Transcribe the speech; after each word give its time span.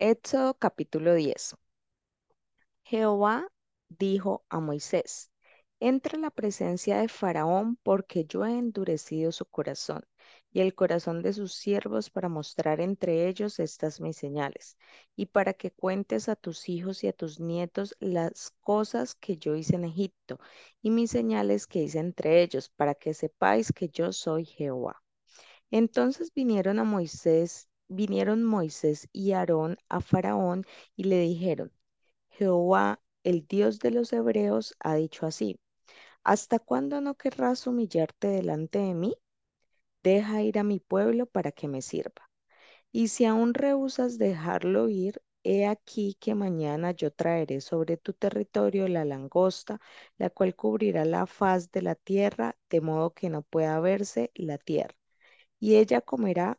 Éxodo 0.00 0.54
capítulo 0.54 1.14
10. 1.14 1.54
Jehová 2.82 3.48
dijo 3.88 4.44
a 4.48 4.60
Moisés, 4.60 5.30
entra 5.80 6.18
a 6.18 6.20
la 6.20 6.30
presencia 6.30 6.98
de 6.98 7.08
Faraón 7.08 7.76
porque 7.82 8.24
yo 8.24 8.44
he 8.44 8.58
endurecido 8.58 9.30
su 9.32 9.44
corazón 9.46 10.04
y 10.52 10.60
el 10.60 10.74
corazón 10.74 11.22
de 11.22 11.32
sus 11.32 11.52
siervos 11.54 12.10
para 12.10 12.28
mostrar 12.28 12.80
entre 12.80 13.28
ellos 13.28 13.58
estas 13.60 14.00
mis 14.00 14.16
señales 14.16 14.76
y 15.16 15.26
para 15.26 15.52
que 15.54 15.70
cuentes 15.70 16.28
a 16.28 16.36
tus 16.36 16.68
hijos 16.68 17.04
y 17.04 17.08
a 17.08 17.12
tus 17.12 17.40
nietos 17.40 17.96
las 18.00 18.50
cosas 18.60 19.14
que 19.14 19.36
yo 19.36 19.54
hice 19.56 19.76
en 19.76 19.84
Egipto 19.84 20.38
y 20.82 20.90
mis 20.90 21.10
señales 21.10 21.66
que 21.66 21.82
hice 21.82 21.98
entre 22.00 22.42
ellos 22.42 22.68
para 22.70 22.94
que 22.94 23.14
sepáis 23.14 23.72
que 23.72 23.88
yo 23.88 24.12
soy 24.12 24.44
Jehová. 24.44 25.02
Entonces 25.70 26.32
vinieron 26.34 26.78
a 26.78 26.84
Moisés, 26.84 27.68
vinieron 27.88 28.44
Moisés 28.44 29.08
y 29.12 29.32
Aarón 29.32 29.78
a 29.88 30.00
Faraón 30.00 30.64
y 30.96 31.04
le 31.04 31.18
dijeron, 31.20 31.72
Jehová, 32.30 33.00
el 33.24 33.46
Dios 33.46 33.78
de 33.80 33.90
los 33.92 34.12
hebreos, 34.12 34.76
ha 34.80 34.94
dicho 34.96 35.26
así, 35.26 35.60
¿hasta 36.24 36.58
cuándo 36.58 37.00
no 37.00 37.16
querrás 37.16 37.66
humillarte 37.66 38.28
delante 38.28 38.78
de 38.80 38.94
mí? 38.94 39.16
Deja 40.02 40.42
ir 40.42 40.58
a 40.58 40.64
mi 40.64 40.80
pueblo 40.80 41.26
para 41.26 41.52
que 41.52 41.68
me 41.68 41.82
sirva. 41.82 42.30
Y 42.92 43.08
si 43.08 43.24
aún 43.26 43.54
rehusas 43.54 44.18
dejarlo 44.18 44.88
ir, 44.88 45.22
he 45.44 45.66
aquí 45.66 46.16
que 46.20 46.34
mañana 46.34 46.92
yo 46.92 47.12
traeré 47.12 47.60
sobre 47.60 47.96
tu 47.96 48.12
territorio 48.14 48.88
la 48.88 49.04
langosta, 49.04 49.80
la 50.18 50.30
cual 50.30 50.56
cubrirá 50.56 51.04
la 51.04 51.26
faz 51.26 51.70
de 51.72 51.82
la 51.82 51.94
tierra, 51.96 52.56
de 52.70 52.80
modo 52.80 53.14
que 53.14 53.30
no 53.30 53.42
pueda 53.42 53.80
verse 53.80 54.30
la 54.34 54.58
tierra 54.58 54.96
y 55.60 55.76
ella 55.76 56.00
comerá 56.00 56.58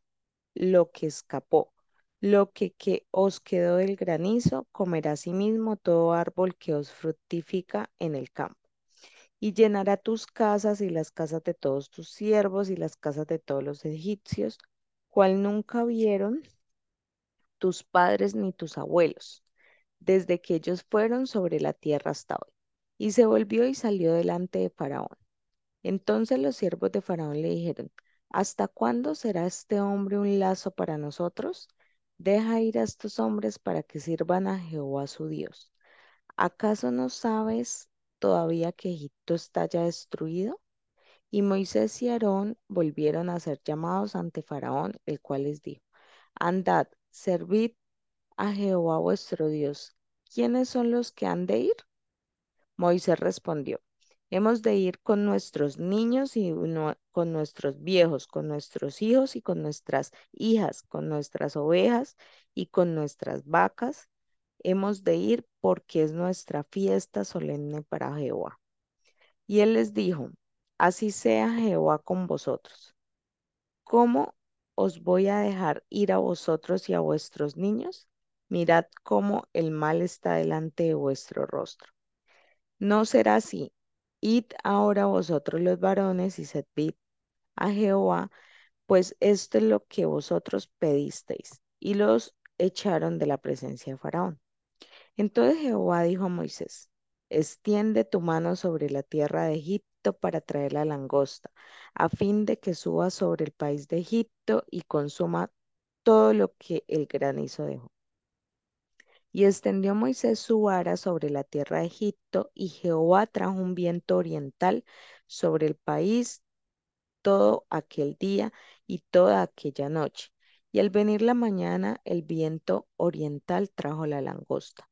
lo 0.59 0.91
que 0.91 1.07
escapó. 1.07 1.73
Lo 2.21 2.51
que, 2.51 2.71
que 2.73 3.07
os 3.11 3.39
quedó 3.39 3.77
del 3.77 3.95
granizo, 3.95 4.67
comerá 4.73 5.13
asimismo 5.13 5.77
todo 5.77 6.13
árbol 6.13 6.55
que 6.57 6.75
os 6.75 6.91
fructifica 6.91 7.89
en 7.97 8.13
el 8.15 8.31
campo. 8.31 8.59
Y 9.39 9.53
llenará 9.53 9.97
tus 9.97 10.27
casas 10.27 10.81
y 10.81 10.89
las 10.89 11.11
casas 11.11 11.43
de 11.43 11.53
todos 11.53 11.89
tus 11.89 12.09
siervos 12.11 12.69
y 12.69 12.75
las 12.75 12.97
casas 12.97 13.27
de 13.27 13.39
todos 13.39 13.63
los 13.63 13.85
egipcios, 13.85 14.57
cual 15.09 15.41
nunca 15.41 15.85
vieron 15.85 16.43
tus 17.57 17.83
padres 17.83 18.35
ni 18.35 18.51
tus 18.53 18.77
abuelos, 18.77 19.43
desde 19.99 20.41
que 20.41 20.55
ellos 20.55 20.83
fueron 20.89 21.27
sobre 21.27 21.59
la 21.59 21.73
tierra 21.73 22.11
hasta 22.11 22.35
hoy. 22.35 22.53
Y 22.97 23.11
se 23.13 23.25
volvió 23.25 23.65
y 23.67 23.75
salió 23.75 24.13
delante 24.13 24.59
de 24.59 24.69
Faraón. 24.69 25.17
Entonces 25.83 26.39
los 26.39 26.55
siervos 26.57 26.91
de 26.91 27.01
Faraón 27.01 27.41
le 27.41 27.49
dijeron, 27.49 27.91
¿Hasta 28.29 28.67
cuándo 28.67 29.13
será 29.15 29.45
este 29.45 29.79
hombre 29.81 30.17
un 30.17 30.39
lazo 30.39 30.71
para 30.71 30.97
nosotros? 30.97 31.67
Deja 32.17 32.59
ir 32.61 32.79
a 32.79 32.83
estos 32.83 33.19
hombres 33.19 33.59
para 33.59 33.83
que 33.83 33.99
sirvan 33.99 34.47
a 34.47 34.57
Jehová 34.59 35.05
su 35.07 35.27
Dios. 35.27 35.71
¿Acaso 36.37 36.91
no 36.91 37.09
sabes 37.09 37.89
todavía 38.19 38.71
que 38.71 38.91
Egipto 38.91 39.35
está 39.35 39.67
ya 39.67 39.83
destruido? 39.83 40.61
Y 41.31 41.41
Moisés 41.43 42.01
y 42.03 42.09
Aarón 42.09 42.57
volvieron 42.67 43.29
a 43.29 43.39
ser 43.39 43.61
llamados 43.63 44.15
ante 44.15 44.43
Faraón, 44.43 44.93
el 45.05 45.21
cual 45.21 45.43
les 45.43 45.61
dijo, 45.61 45.83
Andad, 46.35 46.87
servid 47.11 47.73
a 48.37 48.53
Jehová 48.53 48.99
vuestro 48.99 49.49
Dios. 49.49 49.95
¿Quiénes 50.33 50.69
son 50.69 50.91
los 50.91 51.11
que 51.11 51.27
han 51.27 51.45
de 51.47 51.59
ir? 51.59 51.75
Moisés 52.77 53.19
respondió, 53.19 53.79
Hemos 54.31 54.61
de 54.61 54.75
ir 54.75 54.99
con 55.01 55.25
nuestros 55.25 55.77
niños 55.79 56.37
y 56.37 56.53
con 57.11 57.33
nuestros 57.33 57.81
viejos, 57.83 58.27
con 58.27 58.47
nuestros 58.47 59.01
hijos 59.01 59.35
y 59.35 59.41
con 59.41 59.61
nuestras 59.61 60.11
hijas, 60.31 60.83
con 60.83 61.09
nuestras 61.09 61.55
ovejas 61.55 62.17
y 62.53 62.67
con 62.67 62.95
nuestras 62.95 63.45
vacas. 63.45 64.09
Hemos 64.63 65.03
de 65.03 65.15
ir 65.15 65.47
porque 65.61 66.03
es 66.03 66.11
nuestra 66.13 66.63
fiesta 66.63 67.25
solemne 67.25 67.81
para 67.83 68.15
Jehová. 68.15 68.59
Y 69.47 69.61
él 69.61 69.73
les 69.73 69.93
dijo, 69.93 70.31
así 70.77 71.11
sea 71.11 71.51
Jehová 71.53 71.99
con 71.99 72.27
vosotros. 72.27 72.95
¿Cómo 73.83 74.35
os 74.75 75.03
voy 75.03 75.27
a 75.27 75.39
dejar 75.39 75.83
ir 75.89 76.11
a 76.13 76.17
vosotros 76.19 76.87
y 76.89 76.93
a 76.93 76.99
vuestros 77.01 77.57
niños? 77.57 78.07
Mirad 78.47 78.85
cómo 79.03 79.47
el 79.53 79.71
mal 79.71 80.01
está 80.01 80.35
delante 80.35 80.83
de 80.83 80.93
vuestro 80.93 81.45
rostro. 81.45 81.91
No 82.79 83.05
será 83.05 83.35
así, 83.35 83.73
Id 84.21 84.45
ahora 84.63 85.05
vosotros 85.07 85.61
los 85.61 85.79
varones 85.79 86.39
y 86.39 86.45
servid 86.45 86.93
a 87.55 87.71
Jehová, 87.71 88.31
pues 88.87 89.15
esto 89.21 89.57
es 89.59 89.65
lo 89.65 89.85
que 89.87 90.05
vosotros 90.05 90.67
pedisteis. 90.79 91.61
Y 91.79 91.95
los 91.95 92.35
echaron 92.57 93.19
de 93.19 93.27
la 93.27 93.37
presencia 93.39 93.93
de 93.93 93.99
Faraón. 93.99 94.39
Entonces 95.17 95.59
Jehová 95.59 96.03
dijo 96.03 96.25
a 96.25 96.29
Moisés, 96.29 96.89
extiende 97.29 98.05
tu 98.05 98.21
mano 98.21 98.55
sobre 98.55 98.89
la 98.89 99.03
tierra 99.03 99.45
de 99.45 99.55
Egipto 99.55 100.13
para 100.13 100.41
traer 100.41 100.73
la 100.73 100.85
langosta, 100.85 101.51
a 101.93 102.09
fin 102.09 102.45
de 102.45 102.59
que 102.59 102.73
suba 102.75 103.09
sobre 103.11 103.45
el 103.45 103.51
país 103.51 103.87
de 103.87 103.99
Egipto 103.99 104.65
y 104.71 104.81
consuma 104.83 105.51
todo 106.03 106.33
lo 106.33 106.53
que 106.57 106.85
el 106.87 107.07
granizo 107.07 107.65
dejó. 107.65 107.91
Y 109.31 109.45
extendió 109.45 109.95
Moisés 109.95 110.39
su 110.39 110.61
vara 110.61 110.97
sobre 110.97 111.29
la 111.29 111.43
tierra 111.43 111.79
de 111.79 111.85
Egipto, 111.87 112.51
y 112.53 112.69
Jehová 112.69 113.27
trajo 113.27 113.53
un 113.59 113.75
viento 113.75 114.17
oriental 114.17 114.85
sobre 115.27 115.67
el 115.67 115.75
país 115.75 116.43
todo 117.21 117.65
aquel 117.69 118.15
día 118.19 118.53
y 118.87 118.99
toda 119.11 119.41
aquella 119.41 119.89
noche. 119.89 120.31
Y 120.71 120.79
al 120.79 120.89
venir 120.89 121.21
la 121.21 121.33
mañana, 121.33 122.01
el 122.05 122.21
viento 122.23 122.87
oriental 122.97 123.69
trajo 123.71 124.05
la 124.05 124.21
langosta. 124.21 124.89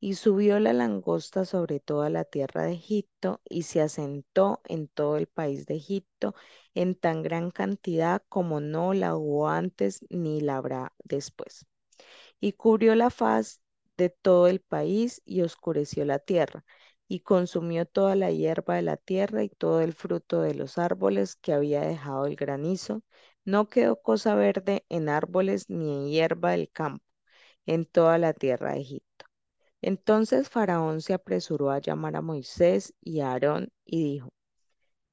Y 0.00 0.14
subió 0.14 0.58
la 0.60 0.72
langosta 0.72 1.44
sobre 1.44 1.78
toda 1.80 2.08
la 2.10 2.24
tierra 2.24 2.62
de 2.64 2.72
Egipto 2.72 3.40
y 3.48 3.62
se 3.64 3.82
asentó 3.82 4.62
en 4.66 4.88
todo 4.88 5.16
el 5.18 5.26
país 5.26 5.66
de 5.66 5.76
Egipto 5.76 6.34
en 6.74 6.94
tan 6.94 7.22
gran 7.22 7.50
cantidad 7.50 8.22
como 8.28 8.60
no 8.60 8.94
la 8.94 9.16
hubo 9.16 9.48
antes 9.48 10.04
ni 10.08 10.40
la 10.40 10.56
habrá 10.56 10.94
después. 11.04 11.66
Y 12.40 12.52
cubrió 12.52 12.94
la 12.94 13.10
faz 13.10 13.60
de 14.00 14.10
todo 14.10 14.48
el 14.48 14.60
país 14.60 15.22
y 15.24 15.42
oscureció 15.42 16.04
la 16.04 16.18
tierra, 16.18 16.64
y 17.08 17.20
consumió 17.20 17.86
toda 17.86 18.16
la 18.16 18.30
hierba 18.32 18.76
de 18.76 18.82
la 18.82 18.96
tierra 18.96 19.42
y 19.44 19.48
todo 19.50 19.80
el 19.80 19.92
fruto 19.94 20.42
de 20.42 20.54
los 20.54 20.78
árboles 20.78 21.36
que 21.36 21.52
había 21.52 21.82
dejado 21.82 22.26
el 22.26 22.36
granizo. 22.36 23.02
No 23.44 23.68
quedó 23.68 24.00
cosa 24.02 24.34
verde 24.34 24.84
en 24.88 25.08
árboles 25.08 25.68
ni 25.70 25.92
en 25.94 26.08
hierba 26.10 26.52
del 26.52 26.70
campo, 26.70 27.04
en 27.66 27.86
toda 27.86 28.18
la 28.18 28.34
tierra 28.34 28.74
de 28.74 28.80
Egipto. 28.80 29.26
Entonces 29.82 30.48
Faraón 30.50 31.02
se 31.02 31.14
apresuró 31.14 31.70
a 31.70 31.80
llamar 31.80 32.16
a 32.16 32.22
Moisés 32.22 32.94
y 33.02 33.20
a 33.20 33.32
Aarón 33.32 33.70
y 33.84 34.04
dijo, 34.04 34.30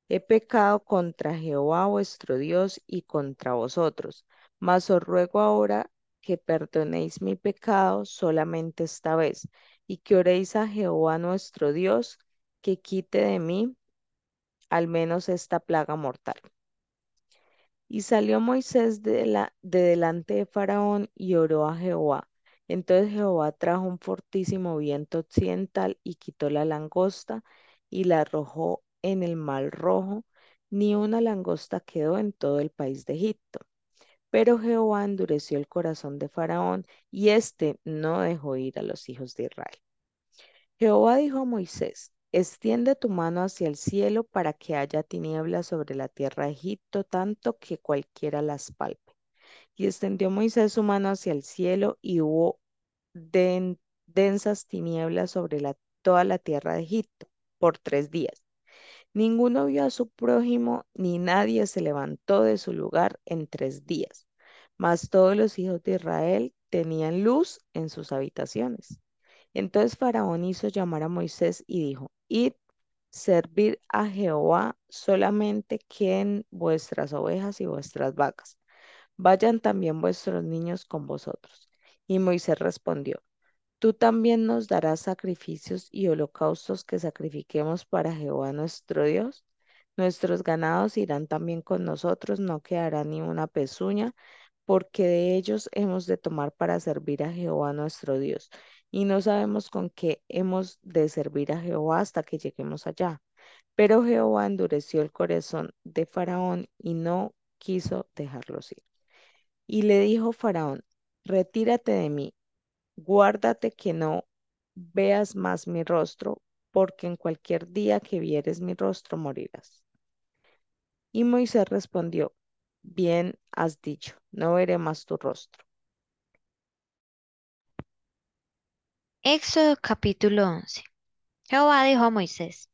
He 0.09 0.19
pecado 0.19 0.81
contra 0.83 1.37
Jehová 1.37 1.85
vuestro 1.87 2.37
Dios 2.37 2.81
y 2.87 3.03
contra 3.03 3.53
vosotros, 3.53 4.25
mas 4.59 4.89
os 4.89 5.01
ruego 5.01 5.39
ahora 5.39 5.89
que 6.21 6.37
perdonéis 6.37 7.21
mi 7.21 7.35
pecado 7.35 8.05
solamente 8.05 8.83
esta 8.85 9.15
vez 9.15 9.47
y 9.87 9.97
que 9.99 10.15
oréis 10.17 10.55
a 10.55 10.67
Jehová 10.67 11.17
nuestro 11.19 11.73
Dios 11.73 12.19
que 12.61 12.79
quite 12.81 13.19
de 13.21 13.39
mí 13.39 13.75
al 14.69 14.87
menos 14.87 15.29
esta 15.29 15.59
plaga 15.59 15.95
mortal. 15.97 16.37
Y 17.89 18.01
salió 18.03 18.39
Moisés 18.39 19.01
de, 19.03 19.25
la, 19.25 19.53
de 19.61 19.81
delante 19.81 20.33
de 20.35 20.45
Faraón 20.45 21.09
y 21.15 21.35
oró 21.35 21.67
a 21.67 21.75
Jehová. 21.75 22.29
Entonces 22.69 23.11
Jehová 23.11 23.51
trajo 23.53 23.83
un 23.85 23.99
fortísimo 23.99 24.77
viento 24.77 25.19
occidental 25.19 25.99
y 26.03 26.15
quitó 26.15 26.49
la 26.49 26.63
langosta 26.65 27.43
y 27.89 28.05
la 28.05 28.21
arrojó 28.21 28.83
en 29.01 29.21
el 29.23 29.35
mar 29.35 29.69
rojo. 29.71 30.23
Ni 30.69 30.95
una 30.95 31.19
langosta 31.21 31.79
quedó 31.81 32.17
en 32.17 32.31
todo 32.33 32.59
el 32.61 32.69
país 32.71 33.05
de 33.05 33.15
Egipto. 33.15 33.66
Pero 34.29 34.57
Jehová 34.59 35.03
endureció 35.03 35.57
el 35.57 35.67
corazón 35.67 36.19
de 36.19 36.29
Faraón 36.29 36.85
y 37.11 37.29
éste 37.29 37.79
no 37.83 38.21
dejó 38.21 38.55
ir 38.55 38.79
a 38.79 38.83
los 38.83 39.09
hijos 39.09 39.35
de 39.35 39.45
Israel. 39.45 39.77
Jehová 40.79 41.17
dijo 41.17 41.39
a 41.39 41.45
Moisés, 41.45 42.13
extiende 42.31 42.95
tu 42.95 43.09
mano 43.09 43.43
hacia 43.43 43.67
el 43.67 43.75
cielo 43.75 44.23
para 44.23 44.53
que 44.53 44.75
haya 44.75 45.03
tinieblas 45.03 45.67
sobre 45.67 45.95
la 45.95 46.07
tierra 46.07 46.45
de 46.45 46.51
Egipto, 46.53 47.03
tanto 47.03 47.57
que 47.57 47.77
cualquiera 47.79 48.41
las 48.41 48.71
palpe. 48.71 49.13
Y 49.75 49.85
extendió 49.87 50.29
Moisés 50.29 50.73
su 50.73 50.83
mano 50.83 51.09
hacia 51.09 51.33
el 51.33 51.43
cielo 51.43 51.97
y 52.01 52.21
hubo 52.21 52.59
densas 53.13 54.67
tinieblas 54.67 55.31
sobre 55.31 55.61
toda 56.01 56.23
la 56.23 56.37
tierra 56.39 56.75
de 56.75 56.83
Egipto 56.83 57.27
por 57.59 57.77
tres 57.77 58.11
días. 58.11 58.46
Ninguno 59.17 59.65
vio 59.65 59.83
a 59.83 59.89
su 59.89 60.09
prójimo, 60.09 60.85
ni 60.93 61.17
nadie 61.17 61.65
se 61.65 61.81
levantó 61.81 62.43
de 62.43 62.59
su 62.59 62.71
lugar 62.71 63.19
en 63.25 63.47
tres 63.47 63.87
días. 63.87 64.27
Mas 64.77 65.09
todos 65.09 65.35
los 65.35 65.57
hijos 65.57 65.81
de 65.81 65.95
Israel 65.95 66.53
tenían 66.69 67.23
luz 67.23 67.59
en 67.73 67.89
sus 67.89 68.11
habitaciones. 68.11 68.99
Entonces 69.55 69.97
Faraón 69.97 70.45
hizo 70.45 70.67
llamar 70.67 71.01
a 71.01 71.09
Moisés 71.09 71.63
y 71.65 71.81
dijo, 71.81 72.11
Id, 72.27 72.53
servir 73.09 73.81
a 73.89 74.05
Jehová 74.07 74.77
solamente 74.87 75.79
quien 75.79 76.45
vuestras 76.51 77.11
ovejas 77.13 77.59
y 77.59 77.65
vuestras 77.65 78.13
vacas. 78.13 78.59
Vayan 79.17 79.61
también 79.61 79.99
vuestros 79.99 80.43
niños 80.43 80.85
con 80.85 81.07
vosotros. 81.07 81.69
Y 82.05 82.19
Moisés 82.19 82.59
respondió, 82.59 83.23
Tú 83.79 83.93
también 83.93 84.45
nos 84.45 84.67
darás 84.67 85.01
sacrificios 85.01 85.87
y 85.91 86.07
holocaustos 86.07 86.83
que 86.83 86.99
sacrifiquemos 86.99 87.85
para 87.85 88.13
Jehová 88.15 88.51
nuestro 88.53 89.03
Dios. 89.05 89.45
Nuestros 89.97 90.43
ganados 90.43 90.97
irán 90.97 91.27
también 91.27 91.61
con 91.61 91.83
nosotros, 91.85 92.39
no 92.39 92.61
quedará 92.61 93.03
ni 93.03 93.21
una 93.21 93.47
pezuña, 93.47 94.15
porque 94.65 95.03
de 95.03 95.35
ellos 95.37 95.69
hemos 95.73 96.05
de 96.07 96.17
tomar 96.17 96.53
para 96.53 96.79
servir 96.79 97.23
a 97.23 97.31
Jehová 97.33 97.73
nuestro 97.73 98.19
Dios. 98.19 98.49
Y 98.91 99.05
no 99.05 99.21
sabemos 99.21 99.69
con 99.69 99.89
qué 99.91 100.23
hemos 100.29 100.79
de 100.83 101.09
servir 101.09 101.51
a 101.53 101.59
Jehová 101.61 101.99
hasta 101.99 102.23
que 102.23 102.37
lleguemos 102.39 102.87
allá. 102.87 103.21
Pero 103.75 104.03
Jehová 104.03 104.45
endureció 104.47 105.01
el 105.01 105.11
corazón 105.11 105.71
de 105.83 106.05
Faraón 106.05 106.67
y 106.79 106.93
no 106.95 107.35
quiso 107.59 108.07
dejarlos 108.15 108.71
ir. 108.71 108.83
Y 109.67 109.83
le 109.83 110.01
dijo 110.01 110.33
Faraón, 110.33 110.83
retírate 111.23 111.91
de 111.93 112.09
mí, 112.09 112.33
guárdate 112.97 113.71
que 113.71 113.93
no 113.93 114.25
veas 114.75 115.35
más 115.35 115.67
mi 115.67 115.83
rostro, 115.83 116.41
porque 116.71 117.07
en 117.07 117.15
cualquier 117.15 117.71
día 117.71 118.01
que 118.01 118.19
vieres 118.19 118.59
mi 118.61 118.73
rostro 118.73 119.17
morirás. 119.17 119.83
Y 121.11 121.23
Moisés 121.23 121.67
respondió, 121.69 122.33
bien 122.81 123.37
has 123.51 123.81
dicho, 123.81 124.15
no 124.31 124.53
veré 124.55 124.77
más 124.77 125.05
tu 125.05 125.17
rostro. 125.17 125.63
Éxodo 129.23 129.75
capítulo 129.79 130.47
11. 130.47 130.83
Jehová 131.49 131.83
dijo 131.85 132.03
a 132.03 132.09
Moisés, 132.11 132.69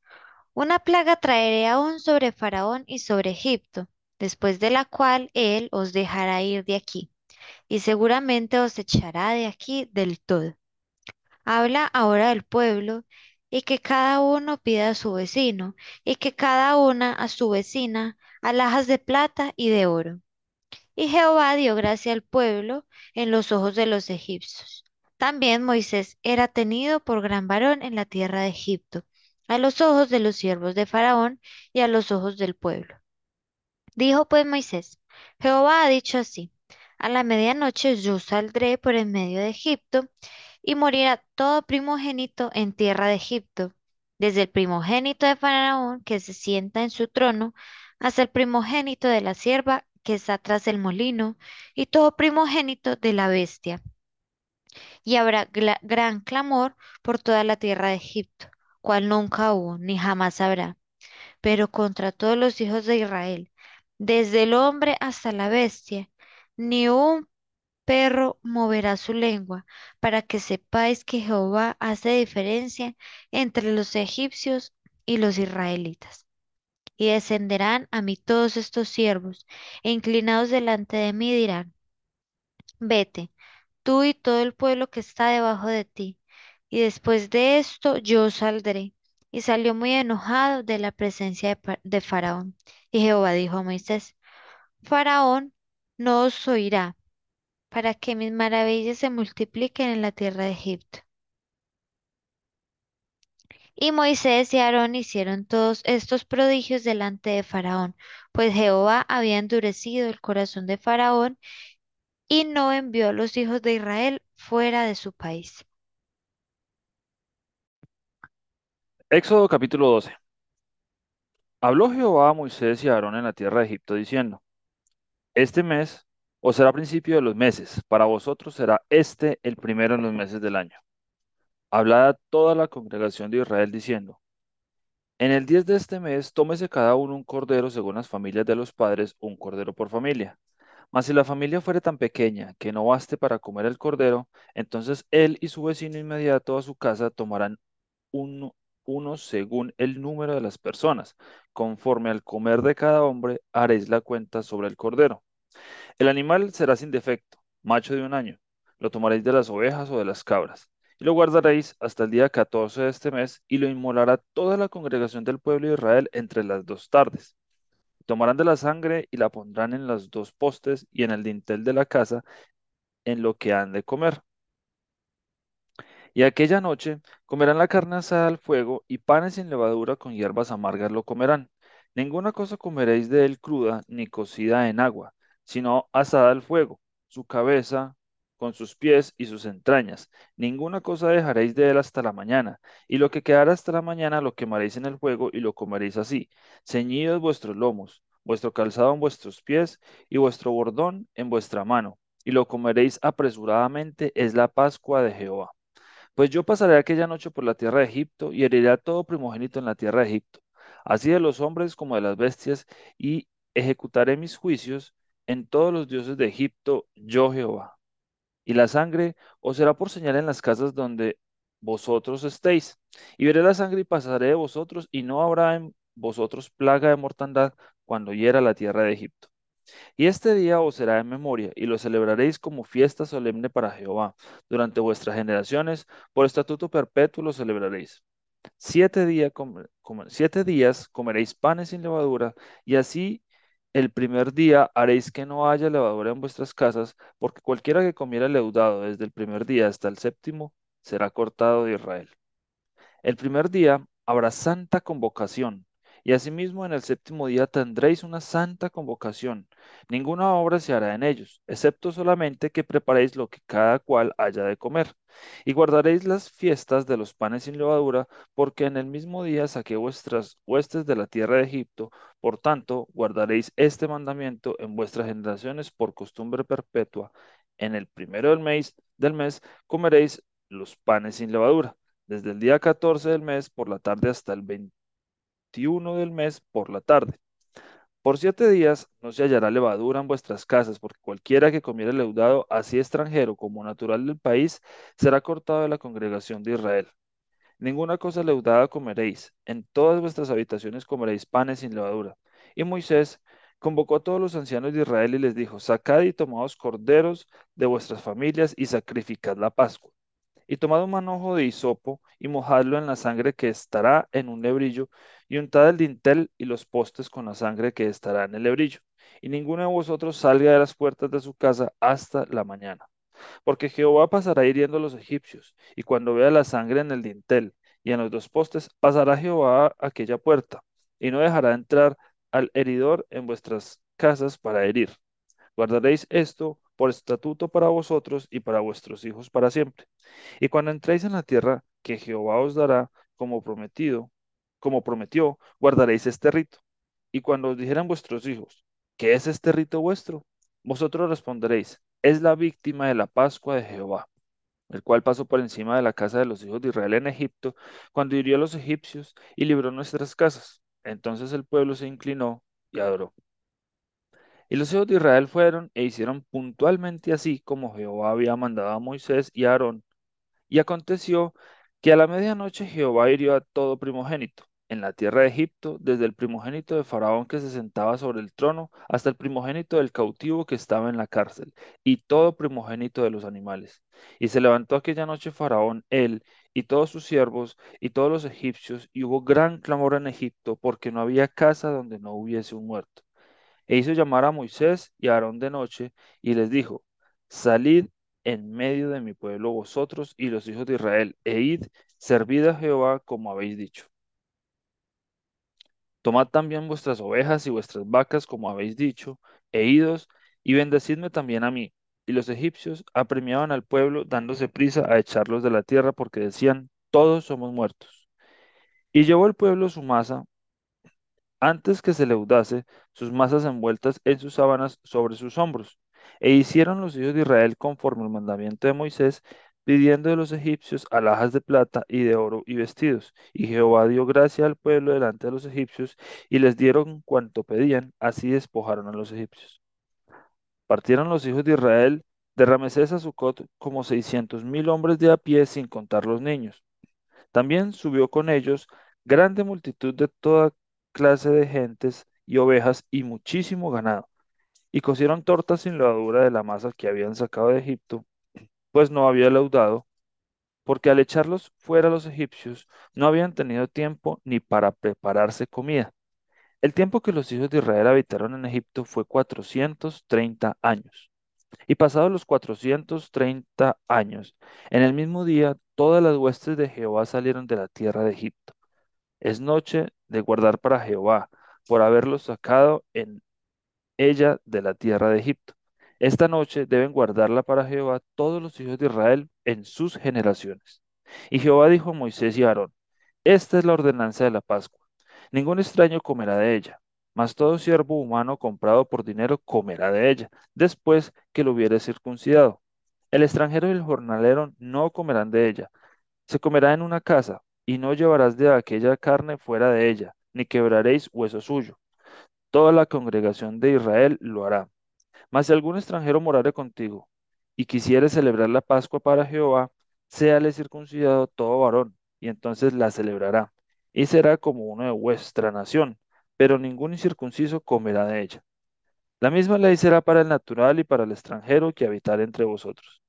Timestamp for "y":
2.87-2.99, 7.67-7.79, 13.49-13.61, 16.03-16.15, 19.55-19.69, 20.95-21.09, 31.73-31.81, 40.61-40.75, 51.75-51.87, 55.03-55.17, 75.05-75.17, 76.97-77.07, 84.03-84.13, 86.69-86.81, 89.31-89.41, 92.91-93.01, 103.75-103.91, 104.55-104.57, 112.27-112.45, 122.83-122.89, 145.41-145.47, 160.99-161.05, 163.47-163.59, 169.11-169.17, 170.91-171.03, 176.13-176.23, 178.87-178.99, 189.17-189.25, 192.87-192.97, 195.31-195.39, 200.09-200.17, 202.23-202.31, 208.33-208.43, 212.97-213.27, 218.45-218.53, 223.17-223.25, 223.81-223.85, 224.91-225.03, 229.97-230.07, 231.55-231.65, 242.65-242.75, 256.03-256.13, 265.45-265.53, 302.55-302.63, 305.15-305.19, 306.01-306.13, 308.57-308.65, 310.47-310.57, 312.19-312.27, 315.27-315.37, 316.37-316.45, 319.21-319.29, 325.75-325.83, 327.83-327.91, 330.99-331.11, 338.31-338.39, 340.39-340.49, 347.11-347.21, 359.35-359.45, 362.71-362.79, 364.49-364.55, 369.33-369.45, 370.49-370.59, 381.83-381.97, 384.19-384.29, 386.53-386.63, 387.79-387.91, 388.93-389.03, 394.97-395.07, 396.21-396.33, 400.17-400.29, 407.47-407.49, 410.43-410.53, 412.05-412.11, 418.93-419.03, 431.87-432.03, 432.45-432.55, 433.33-433.47, 436.29-436.39, 452.25-452.37, 452.91-453.03, 454.71-454.81, 471.67-471.75, 491.29-491.39, 492.37-492.43, 503.67-503.71, 507.65-507.77, 517.55-517.65, 522.19-522.29, 523.93-524.05, 530.79-530.83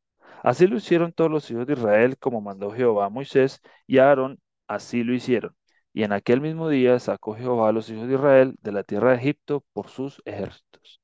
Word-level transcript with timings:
Así 0.42 0.66
lo 0.66 0.76
hicieron 0.76 1.12
todos 1.12 1.30
los 1.30 1.50
hijos 1.50 1.66
de 1.66 1.72
Israel, 1.74 2.18
como 2.18 2.40
mandó 2.40 2.70
Jehová 2.70 3.06
a 3.06 3.08
Moisés 3.10 3.60
y 3.86 3.98
a 3.98 4.08
Aarón, 4.10 4.40
así 4.68 5.04
lo 5.04 5.14
hicieron. 5.14 5.56
Y 5.92 6.02
en 6.04 6.12
aquel 6.12 6.40
mismo 6.40 6.68
día 6.68 6.98
sacó 6.98 7.34
Jehová 7.36 7.68
a 7.68 7.72
los 7.72 7.88
hijos 7.90 8.08
de 8.08 8.14
Israel 8.14 8.56
de 8.62 8.72
la 8.72 8.84
tierra 8.84 9.10
de 9.12 9.18
Egipto 9.18 9.64
por 9.72 9.88
sus 9.88 10.22
ejércitos. 10.24 11.00